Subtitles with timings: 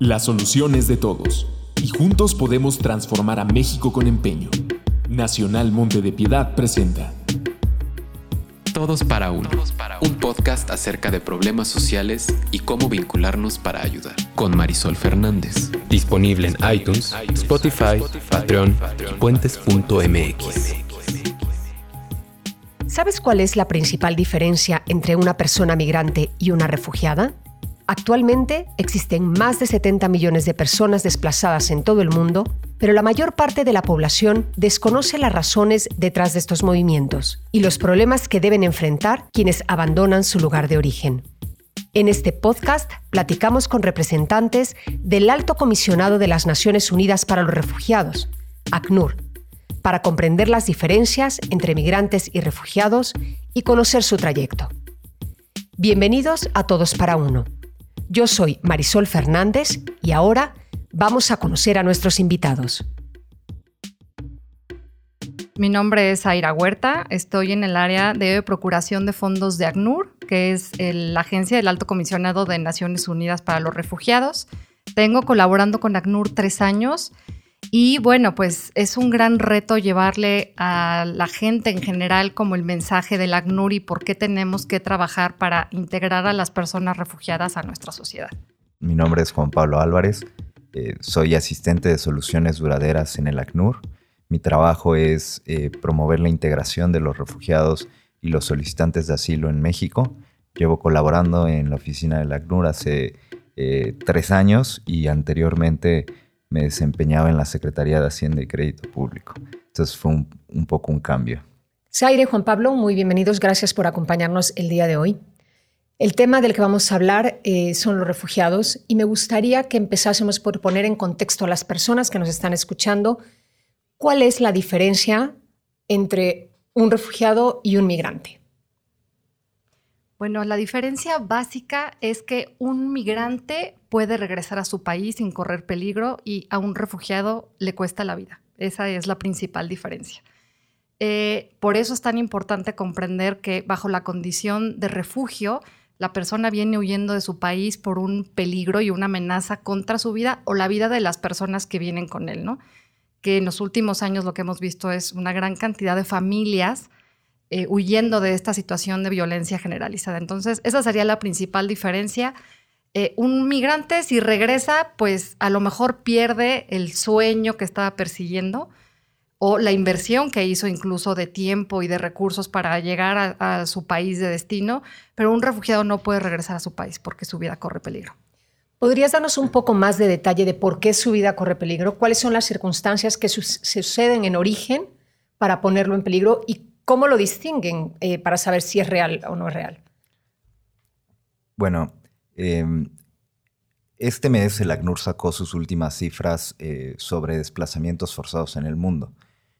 [0.00, 1.46] La solución es de todos,
[1.80, 4.50] y juntos podemos transformar a México con empeño.
[5.08, 7.12] Nacional Monte de Piedad presenta
[8.72, 9.48] Todos para uno,
[10.00, 15.70] un podcast acerca de problemas sociales y cómo vincularnos para ayudar, con Marisol Fernández.
[15.88, 20.74] Disponible en iTunes, Spotify, Patreon y puentes.mx.
[22.88, 27.32] ¿Sabes cuál es la principal diferencia entre una persona migrante y una refugiada?
[27.86, 32.44] Actualmente existen más de 70 millones de personas desplazadas en todo el mundo,
[32.78, 37.60] pero la mayor parte de la población desconoce las razones detrás de estos movimientos y
[37.60, 41.24] los problemas que deben enfrentar quienes abandonan su lugar de origen.
[41.92, 47.52] En este podcast platicamos con representantes del Alto Comisionado de las Naciones Unidas para los
[47.52, 48.30] Refugiados,
[48.72, 49.16] ACNUR,
[49.82, 53.12] para comprender las diferencias entre migrantes y refugiados
[53.52, 54.70] y conocer su trayecto.
[55.76, 57.44] Bienvenidos a Todos para Uno
[58.14, 60.54] yo soy Marisol Fernández y ahora
[60.92, 62.86] vamos a conocer a nuestros invitados.
[65.56, 70.16] Mi nombre es Aira Huerta, estoy en el área de Procuración de Fondos de ACNUR,
[70.28, 74.46] que es la agencia del Alto Comisionado de Naciones Unidas para los Refugiados.
[74.94, 77.12] Tengo colaborando con ACNUR tres años
[77.70, 82.62] y bueno, pues es un gran reto llevarle a la gente en general como el
[82.62, 87.56] mensaje del ACNUR y por qué tenemos que trabajar para integrar a las personas refugiadas
[87.56, 88.30] a nuestra sociedad.
[88.80, 90.24] Mi nombre es Juan Pablo Álvarez,
[90.74, 93.80] eh, soy asistente de soluciones duraderas en el ACNUR.
[94.28, 97.88] Mi trabajo es eh, promover la integración de los refugiados
[98.20, 100.16] y los solicitantes de asilo en México.
[100.54, 103.14] Llevo colaborando en la oficina del ACNUR hace
[103.54, 106.06] eh, tres años y anteriormente
[106.54, 109.34] me desempeñaba en la Secretaría de Hacienda y Crédito Público.
[109.66, 111.42] Entonces fue un, poco un cambio.
[111.92, 113.40] Zaire, Juan Pablo, muy bienvenidos.
[113.40, 115.18] Gracias por acompañarnos el día de hoy.
[115.98, 119.78] El tema del que vamos a hablar eh, son los refugiados y me gustaría que
[119.78, 123.18] empezásemos por poner en contexto a las personas que nos están escuchando
[123.96, 125.34] cuál es la diferencia
[125.88, 128.40] entre un refugiado y un migrante.
[130.20, 135.66] Bueno, la diferencia básica es que un migrante puede regresar a su país sin correr
[135.66, 138.40] peligro y a un refugiado le cuesta la vida.
[138.58, 140.20] Esa es la principal diferencia.
[140.98, 145.60] Eh, por eso es tan importante comprender que bajo la condición de refugio,
[145.98, 150.12] la persona viene huyendo de su país por un peligro y una amenaza contra su
[150.12, 152.58] vida o la vida de las personas que vienen con él, ¿no?
[153.20, 156.90] Que en los últimos años lo que hemos visto es una gran cantidad de familias
[157.48, 160.18] eh, huyendo de esta situación de violencia generalizada.
[160.18, 162.34] Entonces, esa sería la principal diferencia.
[162.94, 168.68] Eh, un migrante, si regresa, pues a lo mejor pierde el sueño que estaba persiguiendo
[169.38, 173.86] o la inversión que hizo incluso de tiempo y de recursos para llegar a, su
[173.86, 174.82] país de destino,
[175.14, 178.14] pero un refugiado no puede regresar a su país porque su vida corre peligro.
[178.78, 181.98] ¿Podrías darnos un poco más de detalle de por qué su vida corre peligro?
[181.98, 184.88] ¿Cuáles son las circunstancias que suceden en origen
[185.36, 189.36] para ponerlo en peligro y ¿Cómo lo distinguen eh, para saber si es real o
[189.36, 189.80] no es real?
[191.56, 191.92] Bueno,
[192.36, 192.90] em,
[193.98, 199.14] este mes el ACNUR sacó sus últimas cifras eh, sobre desplazamientos forzados en el mundo.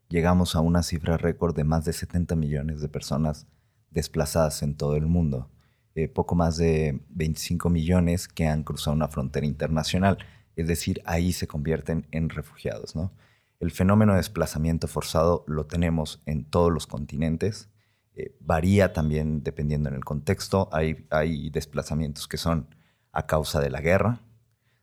[0.09, 3.47] Llegamos a una cifra récord de más de 70 millones de personas
[3.91, 5.51] desplazadas en todo el mundo.
[5.95, 10.19] Eh, poco más de 25 millones que han cruzado una frontera internacional.
[10.57, 13.13] Es decir, ahí se convierten en refugiados, ¿no?
[13.61, 17.71] El fenómeno de desplazamiento forzado lo tenemos en todos los continentes.
[18.17, 20.69] Eh, varía también dependiendo en el contexto.
[20.73, 22.69] Hay, hay desplazamientos que son
[23.13, 24.21] a causa de la guerra,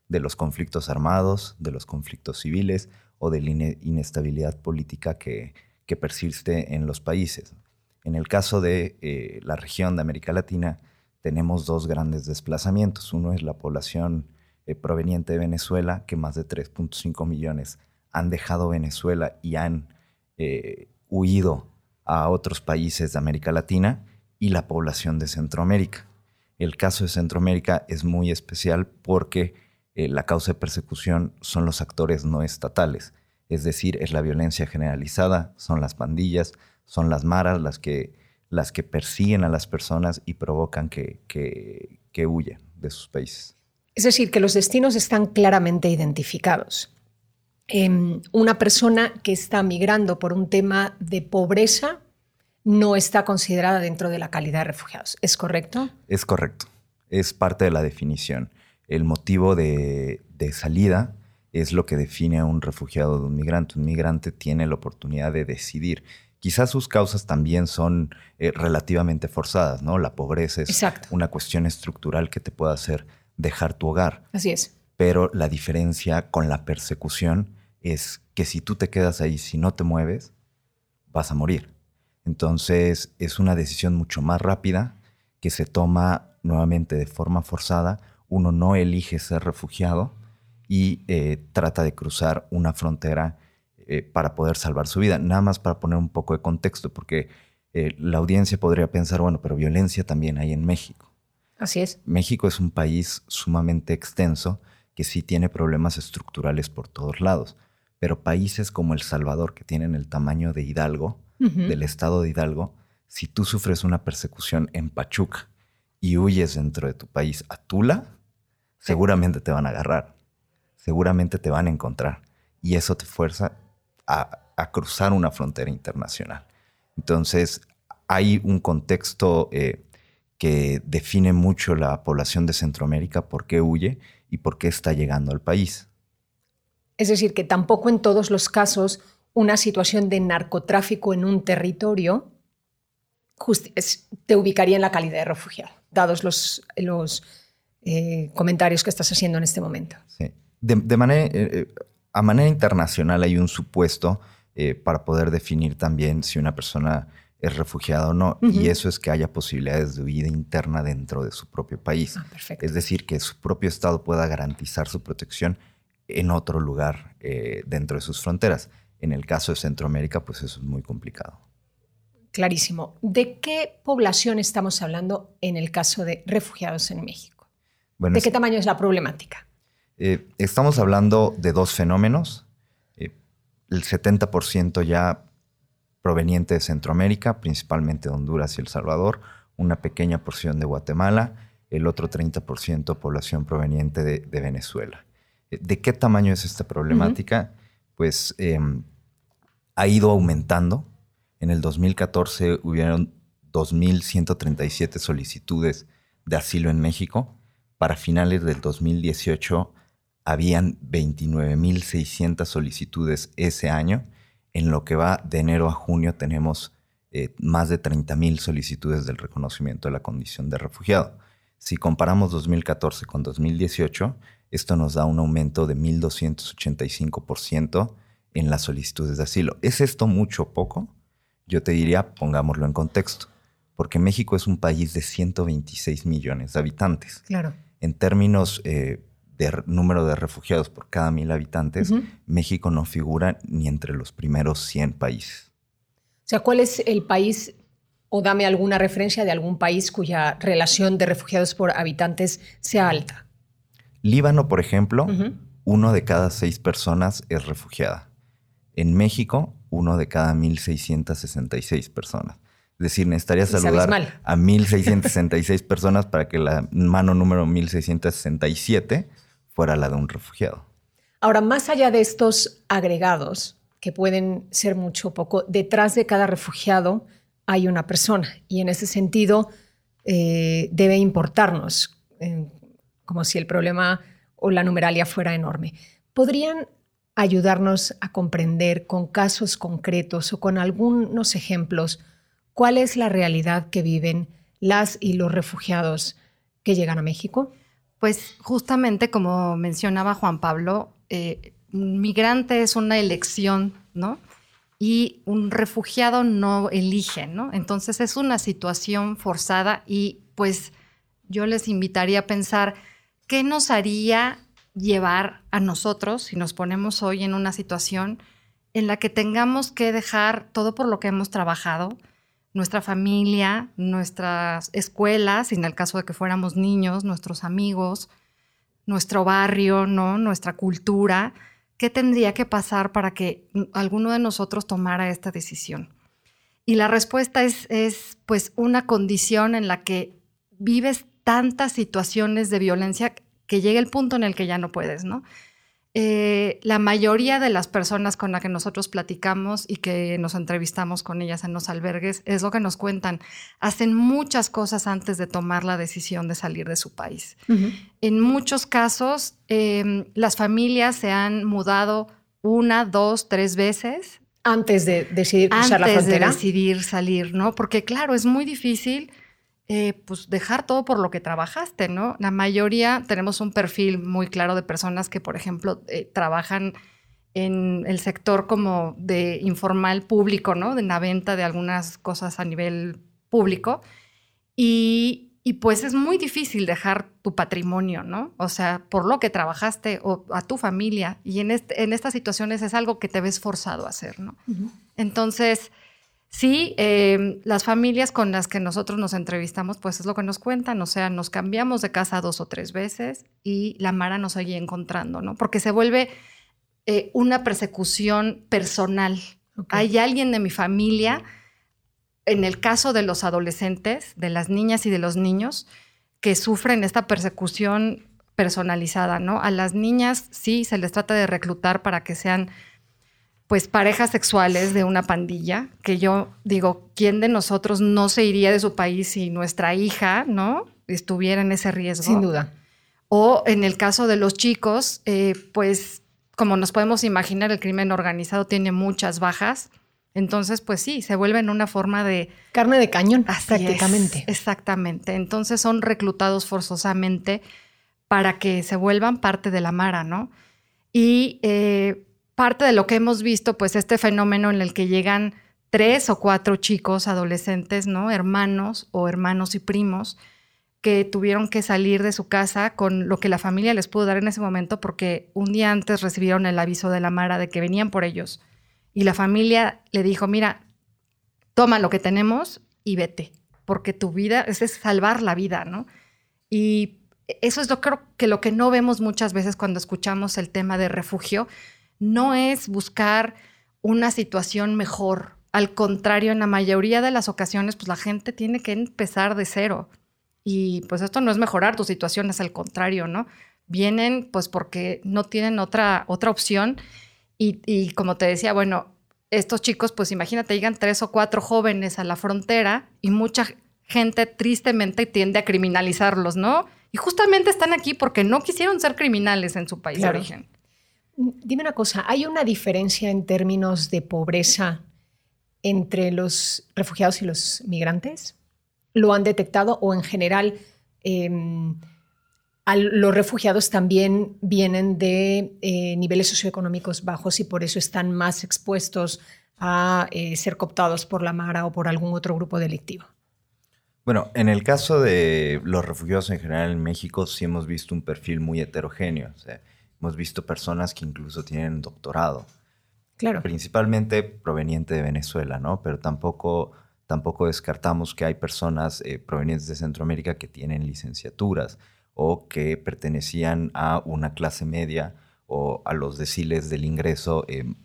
[0.09, 2.90] de los conflictos armados, de los conflictos civiles
[3.20, 5.53] o de la inestabilidad política que,
[6.00, 7.53] persiste en los países.
[8.06, 10.80] En el caso de eh, la región de América Latina,
[11.20, 13.12] tenemos dos grandes desplazamientos.
[13.12, 14.30] Uno es la población
[14.66, 17.78] eh, proveniente de Venezuela, que más de 3.5 millones
[18.14, 19.90] han dejado Venezuela y han
[21.09, 21.71] huido
[22.06, 24.06] a otros países de América Latina
[24.39, 26.07] y la población de Centroamérica.
[26.57, 29.56] El caso de Centroamérica es muy especial porque
[29.95, 33.14] eh, la causa de persecución son los actores no estatales,
[33.49, 36.53] es decir, es la violencia generalizada, son las pandillas,
[36.85, 38.14] son las maras las que,
[38.49, 43.58] las que persiguen a las personas y provocan que, que, que huyan de sus países.
[43.93, 46.96] Es decir, que los destinos están claramente identificados.
[47.73, 52.00] Em, una persona que está migrando por un tema de pobreza
[52.66, 55.18] no está considerada dentro de la calidad de refugiados.
[55.22, 55.90] ¿Es correcto?
[56.09, 56.66] Es correcto.
[57.09, 58.50] Es parte de la definición.
[58.90, 60.22] El motivo de,
[60.52, 61.16] salida
[61.53, 63.79] es lo que define a un refugiado de un migrante.
[63.79, 66.03] Un migrante tiene la oportunidad de decidir.
[66.40, 69.97] Quizás sus causas también son eh, relativamente forzadas, ¿no?
[69.97, 73.08] La pobreza es una cuestión estructural que te puede hacer
[73.38, 74.26] dejar tu hogar.
[74.34, 79.37] Así es pero la diferencia con la persecución es que si tú te quedas ahí,
[79.37, 80.33] si no te mueves,
[81.07, 81.73] vas a morir.
[82.25, 84.97] Entonces es una decisión mucho más rápida
[85.39, 87.99] que se toma nuevamente de forma forzada.
[88.29, 90.13] Uno no elige ser refugiado
[90.67, 93.37] y eh, trata de cruzar una frontera
[93.87, 95.19] eh, para poder salvar su vida.
[95.19, 97.28] Nada más para poner un poco de contexto, porque
[97.73, 101.11] eh, la audiencia podría pensar, bueno, pero violencia también hay en México.
[101.57, 101.99] Así es.
[102.05, 104.61] México es un país sumamente extenso
[104.95, 107.57] que sí tiene problemas estructurales por todos lados,
[108.02, 112.74] pero países como El Salvador, que tienen el tamaño de Hidalgo, del estado de Hidalgo,
[113.06, 115.50] si tú sufres una persecución en Pachuca
[116.00, 118.18] y huyes dentro de tu país a Tula,
[118.80, 120.16] seguramente te van a agarrar,
[120.78, 122.24] seguramente te van a encontrar
[122.59, 123.59] y eso te fuerza
[124.08, 124.40] a,
[124.72, 126.48] cruzar una frontera internacional.
[126.98, 127.62] Entonces,
[128.08, 129.86] hay un contexto eh,
[130.40, 135.32] que define mucho la población de Centroamérica, por qué huye y por qué está llegando
[135.32, 135.91] al país.
[137.02, 139.02] Es decir, que tampoco en todos los casos
[139.34, 142.32] una situación de narcotráfico en un territorio
[144.28, 147.24] te ubicaría en la calidad de refugiado, dados los, los
[147.82, 149.96] eh, comentarios que estás haciendo en este momento.
[150.16, 150.32] Sí.
[150.59, 151.74] De, manera, eh, eh,
[152.14, 154.22] a manera internacional hay un supuesto
[154.84, 157.08] para poder definir también si una persona
[157.40, 161.32] es refugiada o no, y eso es que haya posibilidades de vida interna dentro de
[161.32, 162.16] su propio país.
[162.16, 162.28] Ah,
[162.59, 165.58] es decir, que su propio Estado pueda garantizar su protección
[166.19, 167.16] en otro lugar
[167.66, 168.69] dentro de sus fronteras.
[168.99, 171.40] En el caso de Centroamérica, pues eso es muy complicado.
[172.31, 172.96] Clarísimo.
[173.02, 177.49] ¿De qué población estamos hablando en el caso de refugiados en México?
[177.97, 179.47] ¿De qué tamaño es la problemática?
[179.97, 182.47] Eh, estamos hablando de dos fenómenos.
[182.96, 183.11] Eh,
[183.69, 185.25] el 70% ya
[186.02, 189.22] proveniente de Centroamérica, principalmente de Honduras y El Salvador,
[189.57, 195.05] una pequeña porción de Guatemala, el otro 30% población proveniente de, Venezuela.
[195.52, 197.53] Eh, ¿De qué tamaño es esta problemática?
[197.96, 198.84] Pues em,
[199.76, 200.88] ha ido aumentando.
[201.40, 203.14] En el 2014 hubieron
[203.52, 205.86] 2.137 solicitudes
[206.26, 207.38] de asilo en México.
[207.78, 209.74] Para finales del 2018
[210.24, 214.06] habían 29.600 solicitudes ese año.
[214.53, 216.74] En lo que va de enero a junio tenemos
[217.12, 221.18] eh, más de 30.000 solicitudes del reconocimiento de la condición de refugiado.
[221.58, 224.16] Si comparamos 2014 con 2018,
[224.52, 227.96] esto nos da un aumento de 1.285%
[228.34, 229.58] en las solicitudes de asilo.
[229.62, 230.88] ¿Es esto mucho o poco?
[231.48, 233.28] Yo te diría, pongámoslo en contexto,
[233.76, 237.24] porque México es un país de 126 millones de habitantes.
[237.26, 237.53] Claro.
[237.80, 239.03] En términos eh,
[239.38, 241.92] de número de refugiados por cada mil habitantes,
[242.26, 245.52] México no figura ni entre los primeros 100 países.
[246.26, 247.56] O sea, ¿cuál es el país
[248.09, 253.30] o dame alguna referencia de algún país cuya relación de refugiados por habitantes sea alta?
[254.02, 255.08] Líbano, por ejemplo,
[255.64, 258.10] uno de cada seis personas es refugiada.
[258.75, 262.38] En México, uno de cada 1.666 personas.
[262.80, 269.08] Es decir, necesitaría saludar a 1.666 personas para que la mano número 1.667
[269.50, 270.65] fuera la de un refugiado.
[271.20, 276.27] Ahora, más allá de estos agregados, que pueden ser mucho o poco, detrás de cada
[276.27, 277.06] refugiado
[277.46, 278.27] hay una persona.
[278.48, 279.50] Y en ese sentido,
[280.06, 282.48] eh, debe importarnos, eh,
[283.12, 284.00] como si el problema
[284.38, 285.74] o la numeralia fuera enorme.
[286.13, 286.69] ¿Podrían
[287.15, 292.00] ayudarnos a comprender con casos concretos o con algunos ejemplos
[292.53, 294.29] cuál es la realidad que viven
[294.62, 296.15] las y los refugiados
[296.63, 297.51] que llegan a México?
[298.00, 304.19] Pues justamente como mencionaba Juan Pablo, eh, un migrante es una elección, ¿no?
[304.79, 307.50] Y un refugiado no elige, ¿no?
[307.51, 310.71] Entonces es una situación forzada y pues
[311.27, 312.75] yo les invitaría a pensar
[313.31, 314.39] qué nos haría
[314.73, 318.21] llevar a nosotros, si nos ponemos hoy en una situación
[318.73, 321.97] en la que tengamos que dejar todo por lo que hemos trabajado,
[322.53, 328.09] nuestra familia, nuestras escuelas, en el caso de que fuéramos niños, nuestros amigos,
[328.85, 330.17] nuestro barrio, ¿no?
[330.17, 331.33] nuestra cultura,
[331.77, 335.93] ¿qué tendría que pasar para que alguno de nosotros tomara esta decisión?
[336.65, 340.19] Y la respuesta es, es pues una condición en la que
[340.50, 343.13] vives tantas situaciones de violencia
[343.47, 345.23] que llegue el punto en el que ya no puedes, ¿no?
[345.93, 351.03] Eh, la mayoría de las personas con las que nosotros platicamos y que nos entrevistamos
[351.03, 353.19] con ellas en los albergues es lo que nos cuentan.
[353.59, 357.35] Hacen muchas cosas antes de tomar la decisión de salir de su país.
[357.99, 362.07] En muchos casos, em, las familias se han mudado
[362.41, 364.21] una, dos, tres veces.
[364.43, 366.27] Antes de decidir cruzar la frontera.
[366.27, 367.53] Antes de decidir salir, ¿no?
[367.53, 369.11] Porque claro, es muy difícil
[369.73, 372.17] eh, pues dejar todo por lo que trabajaste, ¿no?
[372.19, 376.73] La mayoría tenemos un perfil muy claro de personas que, por ejemplo, eh, trabajan
[377.33, 380.75] en el sector como de informal público, ¿no?
[380.75, 382.99] De la venta de algunas cosas a nivel
[383.29, 383.81] público.
[384.57, 385.29] Y,
[385.61, 388.33] pues es muy difícil dejar tu patrimonio, ¿no?
[388.35, 391.19] O sea, por lo que trabajaste o a tu familia.
[391.23, 394.35] Y en, en estas situaciones es algo que te ves forzado a hacer, ¿no?
[394.97, 395.71] Entonces,
[396.31, 400.39] sí, eh, las familias con las que nosotros nos entrevistamos, pues es lo que nos
[400.39, 400.81] cuentan.
[400.81, 404.57] O sea, nos cambiamos de casa dos o tres veces y la Mara nos sigue
[404.57, 405.35] encontrando, ¿no?
[405.35, 406.09] Porque se vuelve
[406.88, 409.19] eh, una persecución personal.
[409.69, 411.23] Hay alguien de mi familia
[412.25, 415.67] en el caso de los adolescentes, de las niñas y de los niños,
[416.21, 419.41] que sufren esta persecución personalizada, ¿no?
[419.41, 422.50] A las niñas sí se les trata de reclutar para que sean
[423.51, 428.50] pues parejas sexuales de una pandilla, que yo digo, ¿quién de nosotros no se iría
[428.50, 430.67] de su país si nuestra hija, ¿no?
[430.88, 432.05] estuviera en ese riesgo?
[432.05, 432.53] Sin duda.
[433.10, 436.01] O en el caso de los chicos, eh, pues
[436.38, 439.70] como nos podemos imaginar, el crimen organizado tiene muchas bajas
[440.13, 442.29] entonces, pues sí, se vuelven una forma de...
[442.53, 444.24] Carne de cañón, prácticamente.
[444.27, 445.15] exactamente.
[445.15, 447.41] Entonces son reclutados forzosamente
[448.08, 450.29] para que se vuelvan parte de la Mara, ¿no?
[450.91, 452.03] Y eh,
[452.35, 455.35] parte de lo que hemos visto, pues este fenómeno en el que llegan
[455.69, 458.11] tres o cuatro chicos adolescentes, ¿no?
[458.11, 460.17] Hermanos o hermanos y primos
[460.81, 464.17] que tuvieron que salir de su casa con lo que la familia les pudo dar
[464.17, 467.61] en ese momento porque un día antes recibieron el aviso de la Mara de que
[467.61, 468.41] venían por ellos
[468.93, 470.61] y la familia le dijo, mira,
[471.53, 473.31] toma lo que tenemos y vete,
[473.65, 475.85] porque tu vida es, salvar la vida, ¿no?
[476.50, 476.97] Y
[477.41, 480.77] eso es lo creo que lo que no vemos muchas veces cuando escuchamos el tema
[480.77, 481.47] de refugio,
[482.01, 483.36] no es buscar
[483.81, 485.38] una situación mejor.
[485.53, 489.46] Al contrario, en la mayoría de las ocasiones, pues la gente tiene que empezar de
[489.46, 489.89] cero.
[490.43, 493.27] Y pues esto no es mejorar tu situación, es al contrario, ¿no?
[493.67, 496.77] Vienen pues porque no tienen otra, otra opción
[497.38, 498.93] y, como te decía, bueno,
[499.31, 503.48] estos chicos, pues imagínate, llegan tres o cuatro jóvenes a la frontera y mucha
[503.84, 506.67] gente tristemente tiende a criminalizarlos, ¿no?
[506.91, 510.48] Y justamente están aquí porque no quisieron ser criminales en su país de origen.
[511.43, 514.81] Dime una cosa, ¿hay una diferencia en términos de pobreza
[515.63, 518.35] entre los refugiados y los migrantes?
[518.93, 520.55] ¿Lo han detectado o en general
[521.03, 521.79] em,
[522.75, 529.19] los refugiados también vienen de eh, niveles socioeconómicos bajos y por eso están más expuestos
[529.57, 533.05] a eh, ser cooptados por la Mara o por algún otro grupo delictivo.
[534.03, 538.01] Bueno, en el caso de los refugiados en general en México sí hemos visto un
[538.01, 539.33] perfil muy heterogéneo.
[540.01, 542.46] Hemos visto personas que incluso tienen doctorado.
[543.17, 543.41] Claro.
[543.43, 545.81] Principalmente proveniente de Venezuela, ¿no?
[545.84, 546.72] Pero tampoco,
[547.05, 551.77] tampoco descartamos que hay personas eh, provenientes de Centroamérica que tienen licenciaturas
[552.13, 555.15] o que pertenecían a una clase media
[555.46, 557.75] o a los deciles del ingreso eh,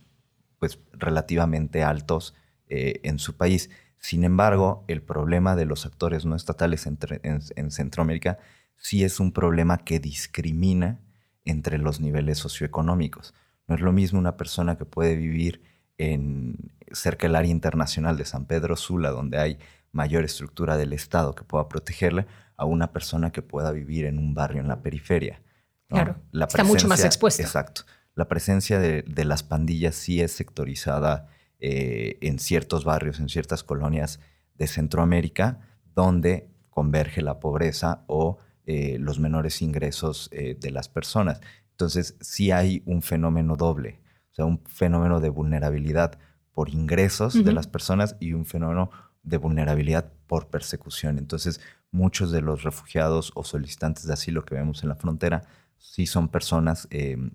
[0.58, 2.34] pues relativamente altos
[2.68, 3.70] eh, en su país.
[3.98, 8.38] Sin embargo, el problema de los actores no estatales en, Centroamérica
[8.76, 11.00] sí es un problema que discrimina
[11.46, 13.32] entre los niveles socioeconómicos.
[13.66, 15.62] No es lo mismo una persona que puede vivir
[15.96, 19.58] en cerca del área internacional de San Pedro Sula, donde hay
[19.92, 22.26] mayor estructura del Estado que pueda protegerle,
[22.56, 25.42] a una persona que pueda vivir en un barrio en la periferia.
[25.88, 27.42] Claro, está mucho más expuesta.
[27.42, 27.82] Exacto.
[28.14, 31.28] La presencia de, las pandillas sí es sectorizada
[31.60, 34.20] eh, en ciertos barrios, en ciertas colonias
[34.54, 35.60] de Centroamérica,
[35.94, 41.40] donde converge la pobreza o eh, los menores ingresos eh, de las personas.
[41.70, 44.00] Entonces, sí hay un fenómeno doble,
[44.32, 46.18] o sea, un fenómeno de vulnerabilidad
[46.52, 48.90] por ingresos de las personas y un fenómeno
[49.22, 51.18] de vulnerabilidad por persecución.
[51.18, 55.44] Entonces, muchos de los refugiados o solicitantes de asilo que vemos en la frontera
[55.78, 57.32] sí son personas em,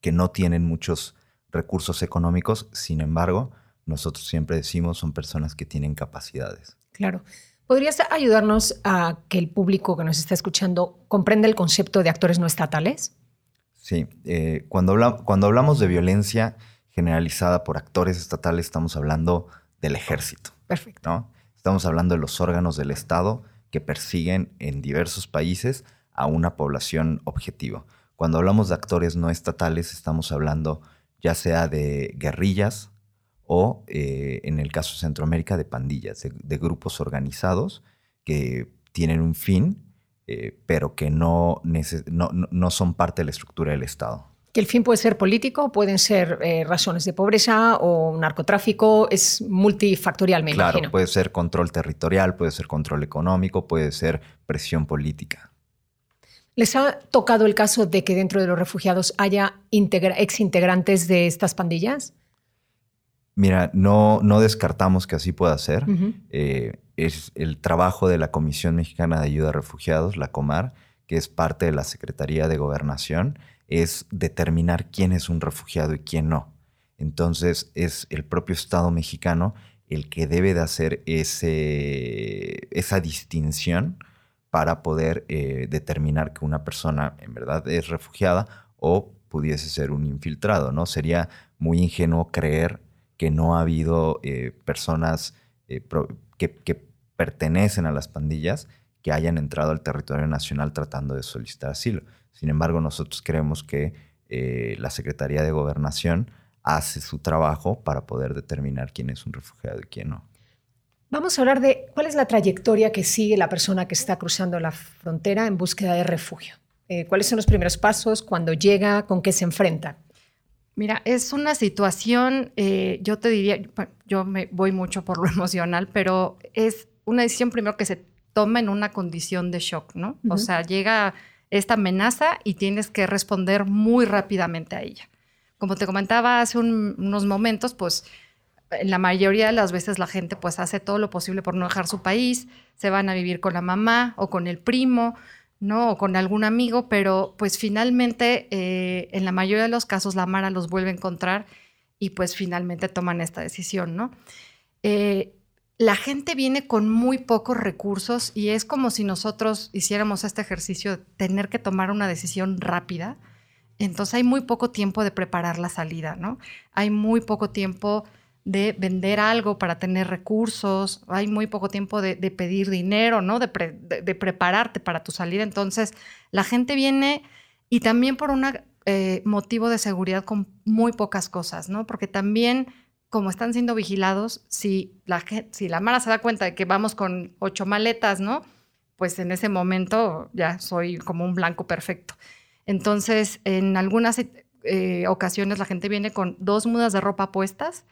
[0.00, 1.14] que no tienen muchos
[1.50, 3.52] recursos económicos, sin embargo,
[3.86, 6.76] nosotros siempre decimos son personas que tienen capacidades.
[6.92, 7.22] Claro.
[7.66, 12.38] ¿Podrías ayudarnos a que el público que nos está escuchando comprenda el concepto de actores
[12.38, 13.16] no estatales?
[13.74, 16.56] Sí, eh, cuando, cuando hablamos de violencia
[16.90, 19.48] generalizada por actores estatales, estamos hablando
[19.80, 20.50] del ejército.
[20.66, 21.08] Perfecto.
[21.08, 21.30] ¿no?
[21.56, 27.20] Estamos hablando de los órganos del Estado que persiguen en diversos países a una población
[27.24, 27.86] objetivo.
[28.14, 30.82] Cuando hablamos de actores no estatales, estamos hablando
[31.20, 32.90] ya sea de guerrillas
[33.46, 37.82] o, eh, en el caso de Centroamérica, de pandillas, de, grupos organizados
[38.24, 39.82] que tienen un fin,
[40.26, 44.26] eh, pero que no, no, no, son parte de la estructura del Estado.
[44.52, 49.42] Que el fin puede ser político, pueden ser eh, razones de pobreza o narcotráfico, es
[49.42, 50.92] multifactorial, me claro, imagino.
[50.92, 55.50] puede ser control territorial, puede ser control económico, puede ser presión política.
[56.56, 61.54] ¿Les ha tocado el caso de que dentro de los refugiados haya exintegrantes de estas
[61.54, 62.14] pandillas?
[63.36, 65.86] Mira, no, no descartamos que así pueda ser.
[66.30, 70.74] Eh, es el trabajo de la Comisión Mexicana de Ayuda a Refugiados, la COMAR,
[71.06, 75.98] que es parte de la Secretaría de Gobernación, es determinar quién es un refugiado y
[75.98, 76.52] quién no.
[76.96, 79.54] Entonces es el propio Estado mexicano
[79.88, 83.98] el que debe de hacer ese, esa distinción
[84.50, 90.06] para poder eh, determinar que una persona en verdad es refugiada o pudiese ser un
[90.06, 90.86] infiltrado, ¿no?
[90.86, 92.80] Sería muy ingenuo creer
[93.16, 95.34] que no ha habido eh, personas
[95.68, 95.82] eh,
[96.38, 98.66] que, pertenecen a las pandillas
[99.00, 102.02] que hayan entrado al territorio nacional tratando de solicitar asilo.
[102.32, 103.94] Sin embargo, nosotros creemos que
[104.28, 106.32] eh, la Secretaría de Gobernación
[106.64, 110.24] hace su trabajo para poder determinar quién es un refugiado y quién no.
[111.08, 114.58] Vamos a hablar de cuál es la trayectoria que sigue la persona que está cruzando
[114.58, 116.56] la frontera en búsqueda de refugio.
[117.08, 118.22] ¿Cuáles son los primeros pasos?
[118.22, 119.06] ¿Cuándo llega?
[119.06, 119.98] ¿Con qué se enfrenta?
[120.76, 123.60] Mira, es una situación, eh, yo te diría,
[124.06, 128.58] yo me voy mucho por lo emocional, pero es una decisión primero que se toma
[128.58, 130.18] en una condición de shock, ¿no?
[130.28, 131.14] O sea, llega
[131.50, 135.08] esta amenaza y tienes que responder muy rápidamente a ella.
[135.58, 138.04] Como te comentaba hace unos momentos, pues
[138.70, 141.66] en la mayoría de las veces la gente pues hace todo lo posible por no
[141.66, 145.14] dejar su país, se van a vivir con la mamá o con el primo,
[145.64, 145.90] ¿no?
[145.90, 150.26] O con algún amigo, pero pues finalmente eh, en la mayoría de los casos la
[150.26, 151.46] Mara los vuelve a encontrar
[151.98, 154.10] y pues finalmente toman esta decisión, ¿no?
[154.82, 155.34] Eh,
[155.78, 160.98] la gente viene con muy pocos recursos y es como si nosotros hiciéramos este ejercicio
[160.98, 163.16] de tener que tomar una decisión rápida.
[163.78, 166.38] Entonces hay muy poco tiempo de preparar la salida, ¿no?
[166.72, 168.04] Hay muy poco tiempo
[168.44, 173.38] de vender algo para tener recursos, hay muy poco tiempo de, pedir dinero, ¿no?
[173.38, 175.42] De, prepararte para tu salida.
[175.42, 175.94] Entonces,
[176.30, 177.22] la gente viene
[177.70, 178.44] y también por un
[178.84, 181.86] eh, motivo de seguridad con muy pocas cosas, ¿no?
[181.86, 182.66] Porque también,
[183.08, 186.94] como están siendo vigilados, si la, si la Mara se da cuenta de que vamos
[186.94, 188.42] con ocho maletas, ¿no?
[188.96, 192.14] Pues en ese momento ya soy como un blanco perfecto.
[192.66, 194.18] Entonces, en algunas
[194.64, 197.84] eh, ocasiones la gente viene con dos mudas de ropa puestas,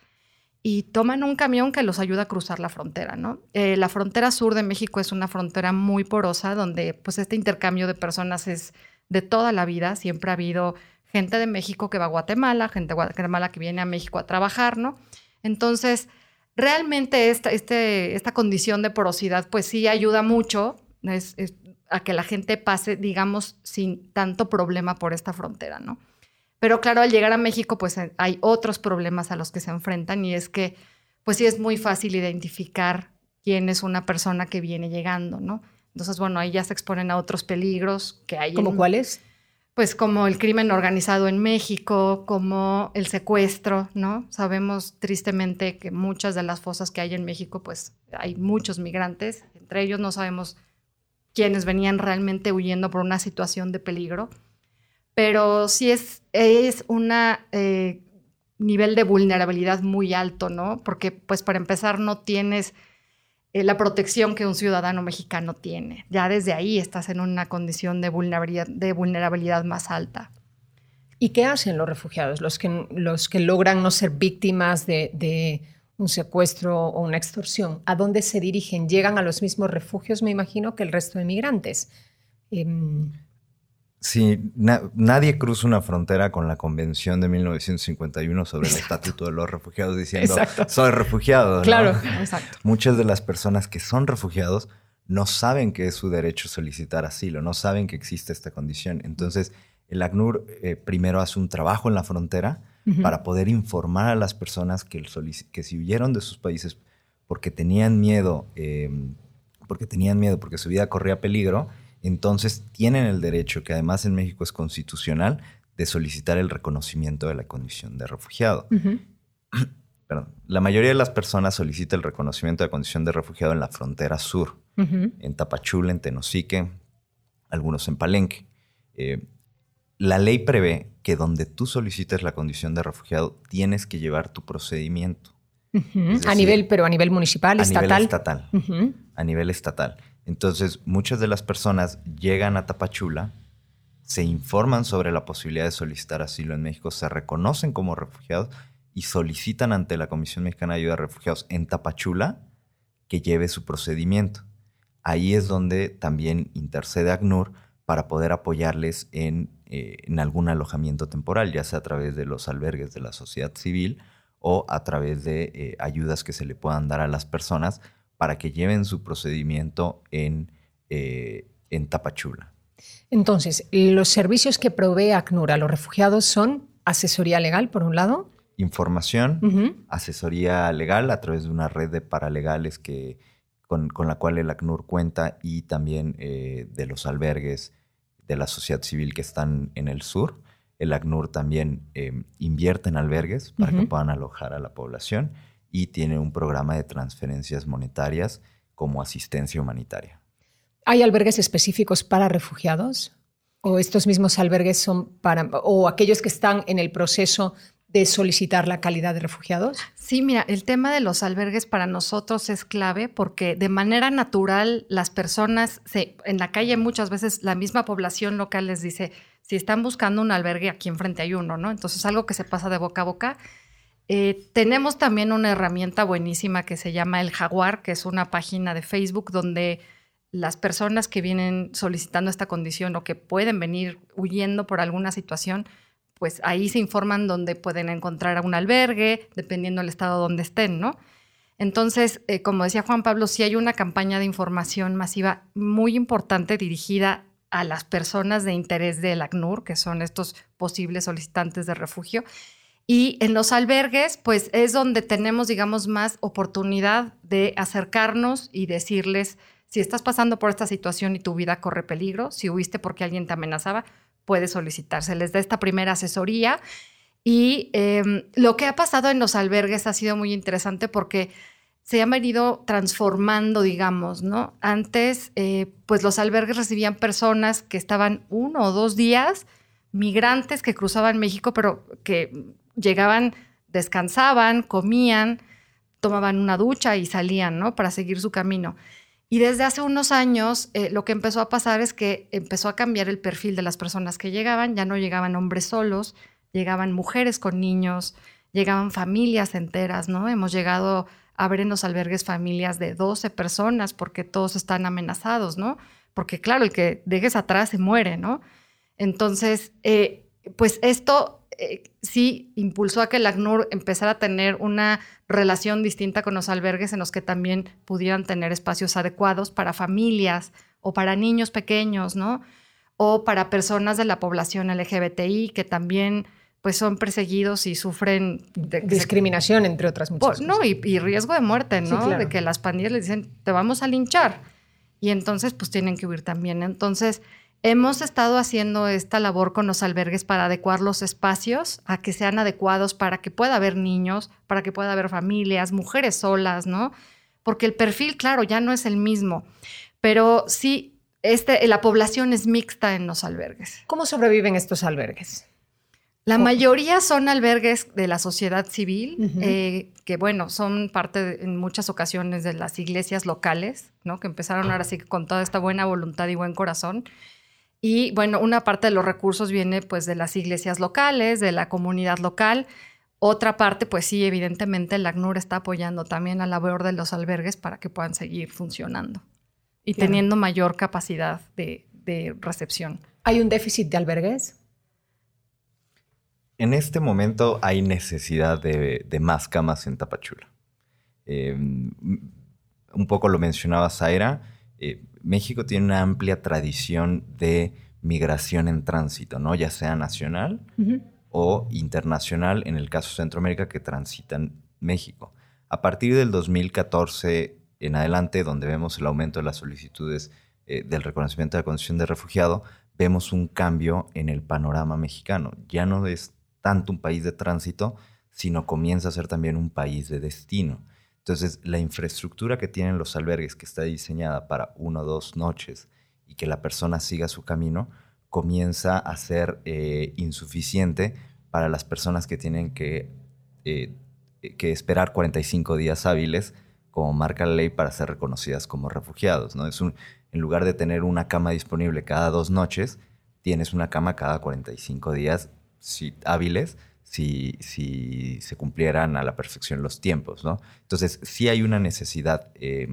[0.62, 3.40] y toman un camión que los ayuda a cruzar la frontera, ¿no?
[3.52, 7.86] Eh, la frontera sur de México es una frontera muy porosa donde pues este intercambio
[7.86, 8.72] de personas es
[9.08, 12.88] de toda la vida, siempre ha habido gente de México que va a Guatemala, gente
[12.88, 14.96] de Guatemala que viene a México a trabajar, ¿no?
[15.42, 16.08] Entonces,
[16.54, 20.76] realmente esta, este, esta condición de porosidad pues sí ayuda mucho
[21.90, 25.98] a que la gente pase, digamos, sin tanto problema por esta frontera, ¿no?
[26.62, 29.72] Pero claro, al llegar a México, pues eh, hay otros problemas a los que se
[29.72, 30.76] enfrentan y es que,
[31.24, 33.10] pues sí es muy fácil identificar
[33.42, 35.60] quién es una persona que viene llegando, ¿no?
[35.92, 38.54] Entonces, bueno, ahí ya se exponen a otros peligros que hay.
[38.54, 39.20] ¿Como cuáles?
[39.74, 44.28] Pues como el crimen organizado en México, como el secuestro, ¿no?
[44.30, 49.44] Sabemos tristemente que muchas de las fosas que hay en México, pues hay muchos migrantes,
[49.56, 50.56] entre ellos no sabemos
[51.34, 54.30] quiénes venían realmente huyendo por una situación de peligro
[55.14, 57.10] pero sí es, es un
[57.52, 58.00] eh,
[58.58, 60.82] nivel de vulnerabilidad muy alto, ¿no?
[60.84, 62.74] Porque, pues, para empezar, no tienes
[63.52, 66.06] eh, la protección que un ciudadano mexicano tiene.
[66.08, 70.30] Ya desde ahí estás en una condición de vulnerabilidad, de vulnerabilidad más alta.
[71.18, 75.62] ¿Y qué hacen los refugiados, los que, los que logran no ser víctimas de,
[75.98, 77.82] un secuestro o una extorsión?
[77.84, 78.88] ¿A dónde se dirigen?
[78.88, 81.90] ¿Llegan a los mismos refugios, me imagino, que el resto de migrantes?
[82.50, 83.12] Em,
[84.02, 89.48] Sí, nadie cruza una frontera con la Convención de 1951 sobre el Estatuto de los
[89.48, 90.34] Refugiados diciendo,
[90.66, 91.62] soy refugiado.
[91.62, 92.58] Claro, exacto.
[92.64, 94.68] Muchas de las personas que son refugiados
[95.06, 99.02] no saben que es su derecho solicitar asilo, no saben que existe esta condición.
[99.04, 99.52] Entonces,
[99.86, 102.62] el ACNUR eh, primero hace un trabajo en la frontera
[103.00, 105.04] para poder informar a las personas que,
[105.52, 106.76] que si huyeron de sus países
[107.28, 109.14] porque tenían miedo, em,
[109.68, 111.68] porque tenían miedo, porque su vida corría peligro,
[112.02, 115.42] entonces tienen el derecho, que además en México es constitucional,
[115.76, 118.68] de solicitar el reconocimiento de la condición de refugiado.
[120.46, 123.68] La mayoría de las personas solicita el reconocimiento de la condición de refugiado en la
[123.68, 126.70] frontera sur, en Tapachula, en Tenosique,
[127.48, 128.44] algunos en Palenque.
[128.94, 129.24] Eh,
[129.96, 134.42] la ley prevé que donde tú solicites la condición de refugiado tienes que llevar tu
[134.42, 135.30] procedimiento.
[136.26, 137.88] a nivel, pero a nivel municipal, estatal.
[137.88, 138.50] Nivel estatal.
[139.14, 139.96] A nivel estatal.
[140.26, 143.32] Entonces, muchas de las personas llegan a Tapachula
[144.02, 148.50] se informan sobre la posibilidad de solicitar asilo en México, se reconocen como refugiados
[148.92, 152.40] y solicitan ante la Comisión Mexicana de Ayuda a Refugiados en Tapachula
[153.08, 154.42] que lleve su procedimiento.
[155.02, 157.52] Ahí es donde también intercede ACNUR
[157.86, 162.92] para poder apoyarles en, eh, algún alojamiento temporal, ya sea a través de los albergues
[162.92, 164.02] de la sociedad civil
[164.38, 167.80] o a través de eh, ayudas que se le puedan dar a las personas
[168.22, 170.52] para que lleven su procedimiento en,
[170.90, 172.52] eh, en Tapachula.
[173.10, 178.30] Entonces, los servicios que provee ACNUR a los refugiados son asesoría legal, por un lado.
[178.58, 183.18] Información, asesoría legal a través de una red de paralegales que,
[183.66, 187.72] con, la cual el ACNUR cuenta y también eh, de los albergues
[188.28, 190.40] de la sociedad civil que están en el sur.
[190.78, 195.32] El ACNUR también em, invierte en albergues para que puedan alojar a la población
[195.72, 198.40] y tiene un programa de transferencias monetarias
[198.76, 200.20] como asistencia humanitaria.
[200.84, 203.16] ¿Hay albergues específicos para refugiados?
[203.62, 207.54] ¿O estos mismos albergues son para, o aquellos que están en el proceso
[207.88, 209.78] de solicitar la calidad de refugiados?
[209.94, 214.86] Sí, mira, el tema de los albergues para nosotros es clave porque de manera natural
[214.88, 219.82] las personas, en la calle muchas veces la misma población local les dice, si están
[219.82, 221.70] buscando un albergue, aquí enfrente hay uno, ¿no?
[221.70, 223.38] Entonces algo que se pasa de boca a boca.
[224.08, 228.74] Eh, tenemos también una herramienta buenísima que se llama El Jaguar, que es una página
[228.74, 229.80] de Facebook donde
[230.32, 235.66] las personas que vienen solicitando esta condición o que pueden venir huyendo por alguna situación,
[236.14, 240.98] pues ahí se informan dónde pueden encontrar un albergue, dependiendo del estado donde estén, ¿no?
[241.58, 246.56] Entonces, eh, como decía Juan Pablo, sí hay una campaña de información masiva muy importante
[246.56, 252.24] dirigida a las personas de interés del ACNUR, que son estos posibles solicitantes de refugio.
[252.94, 259.38] Y en los albergues, pues es donde tenemos, digamos, más oportunidad de acercarnos y decirles,
[259.66, 263.26] si estás pasando por esta situación y tu vida corre peligro, si huiste porque alguien
[263.26, 263.86] te amenazaba,
[264.26, 265.02] puedes solicitar.
[265.02, 266.60] Se les da esta primera asesoría.
[267.24, 271.30] Y em, lo que ha pasado en los albergues ha sido muy interesante porque
[271.82, 274.52] se han venido transformando, digamos, ¿no?
[274.60, 279.46] Antes, eh, pues los albergues recibían personas que estaban uno o dos días,
[279.92, 283.34] migrantes que cruzaban México, pero que llegaban,
[283.68, 285.40] descansaban, comían,
[286.00, 287.74] tomaban una ducha y salían, ¿no?
[287.74, 288.76] Para seguir su camino.
[289.28, 292.76] Y desde hace unos años eh, lo que empezó a pasar es que empezó a
[292.76, 296.14] cambiar el perfil de las personas que llegaban, ya no llegaban hombres solos,
[296.52, 298.14] llegaban mujeres con niños,
[298.52, 300.28] llegaban familias enteras, ¿no?
[300.28, 305.56] Hemos llegado a ver en los albergues familias de 12 personas porque todos están amenazados,
[305.56, 305.78] ¿no?
[306.14, 308.42] Porque claro, el que dejes atrás se muere, ¿no?
[308.98, 315.00] Entonces, eh, pues esto eh, sí impulsó a que el ACNUR empezara a tener una
[315.28, 320.52] relación distinta con los albergues en los que también pudieran tener espacios adecuados para familias
[320.80, 322.42] o para niños pequeños, ¿no?
[322.96, 326.26] O para personas de la población LGBTI que también
[326.62, 330.46] pues son perseguidos y sufren discriminación, entre otras muchas cosas.
[330.46, 332.08] No, y, riesgo de muerte, ¿no?
[332.08, 334.40] De que las pandillas les dicen, te vamos a linchar.
[335.00, 336.62] Y entonces, pues tienen que huir también.
[336.62, 337.20] Entonces,
[337.62, 342.38] hemos estado haciendo esta labor con los albergues para adecuar los espacios a que sean
[342.38, 346.92] adecuados para que pueda haber niños, para que pueda haber familias, mujeres solas, ¿no?
[347.42, 349.44] Porque el perfil, claro, ya no es el mismo.
[350.00, 353.82] Pero sí, este, la población es mixta en los albergues.
[353.86, 355.46] ¿Cómo sobreviven estos albergues?
[356.24, 361.90] La mayoría son albergues de la sociedad civil, eh, que bueno, son parte en muchas
[361.90, 364.20] ocasiones de las iglesias locales, ¿no?
[364.20, 367.04] Que empezaron ahora sí con toda esta buena voluntad y buen corazón.
[367.82, 371.68] Y bueno, una parte de los recursos viene pues de las iglesias locales, de la
[371.68, 372.66] comunidad local.
[373.18, 377.12] Otra parte, pues sí, evidentemente el ACNUR está apoyando también a la labor de los
[377.12, 379.22] albergues para que puedan seguir funcionando
[379.84, 383.00] y teniendo mayor capacidad de, de recepción.
[383.24, 384.60] ¿Hay un déficit de albergues?
[386.62, 390.48] En este momento hay necesidad de, más camas en Tapachula.
[391.26, 391.90] Em,
[392.92, 394.51] un poco lo mencionaba Zaira,
[394.82, 399.54] eh, México tiene una amplia tradición de migración en tránsito, ¿no?
[399.54, 400.60] Ya sea nacional
[401.30, 405.32] o internacional, en el caso de Centroamérica, que transitan México.
[405.68, 410.32] A partir del 2014 en adelante, donde vemos el aumento de las solicitudes
[410.66, 412.64] eh, del reconocimiento de la condición de refugiado,
[412.98, 415.52] vemos un cambio en el panorama mexicano.
[415.68, 417.94] Ya no es tanto un país de tránsito,
[418.32, 420.84] sino comienza a ser también un país de destino.
[421.22, 425.88] Entonces, la infraestructura que tienen los albergues, que está diseñada para una o dos noches
[426.26, 427.90] y que la persona siga su camino,
[428.28, 431.14] comienza a ser eh, insuficiente
[431.50, 433.14] para las personas que tienen que,
[433.64, 433.94] eh,
[434.58, 436.54] que esperar 45 días hábiles,
[436.90, 439.54] como marca la ley, para ser reconocidas como refugiados.
[439.54, 439.68] ¿no?
[439.68, 439.94] Es un,
[440.32, 442.98] en lugar de tener una cama disponible cada dos noches,
[443.42, 445.50] tienes una cama cada 45 días
[446.24, 446.76] hábiles
[447.12, 450.62] si, si se cumplieran a la perfección los tiempos, ¿no?
[450.80, 452.88] Entonces, sí hay una necesidad eh,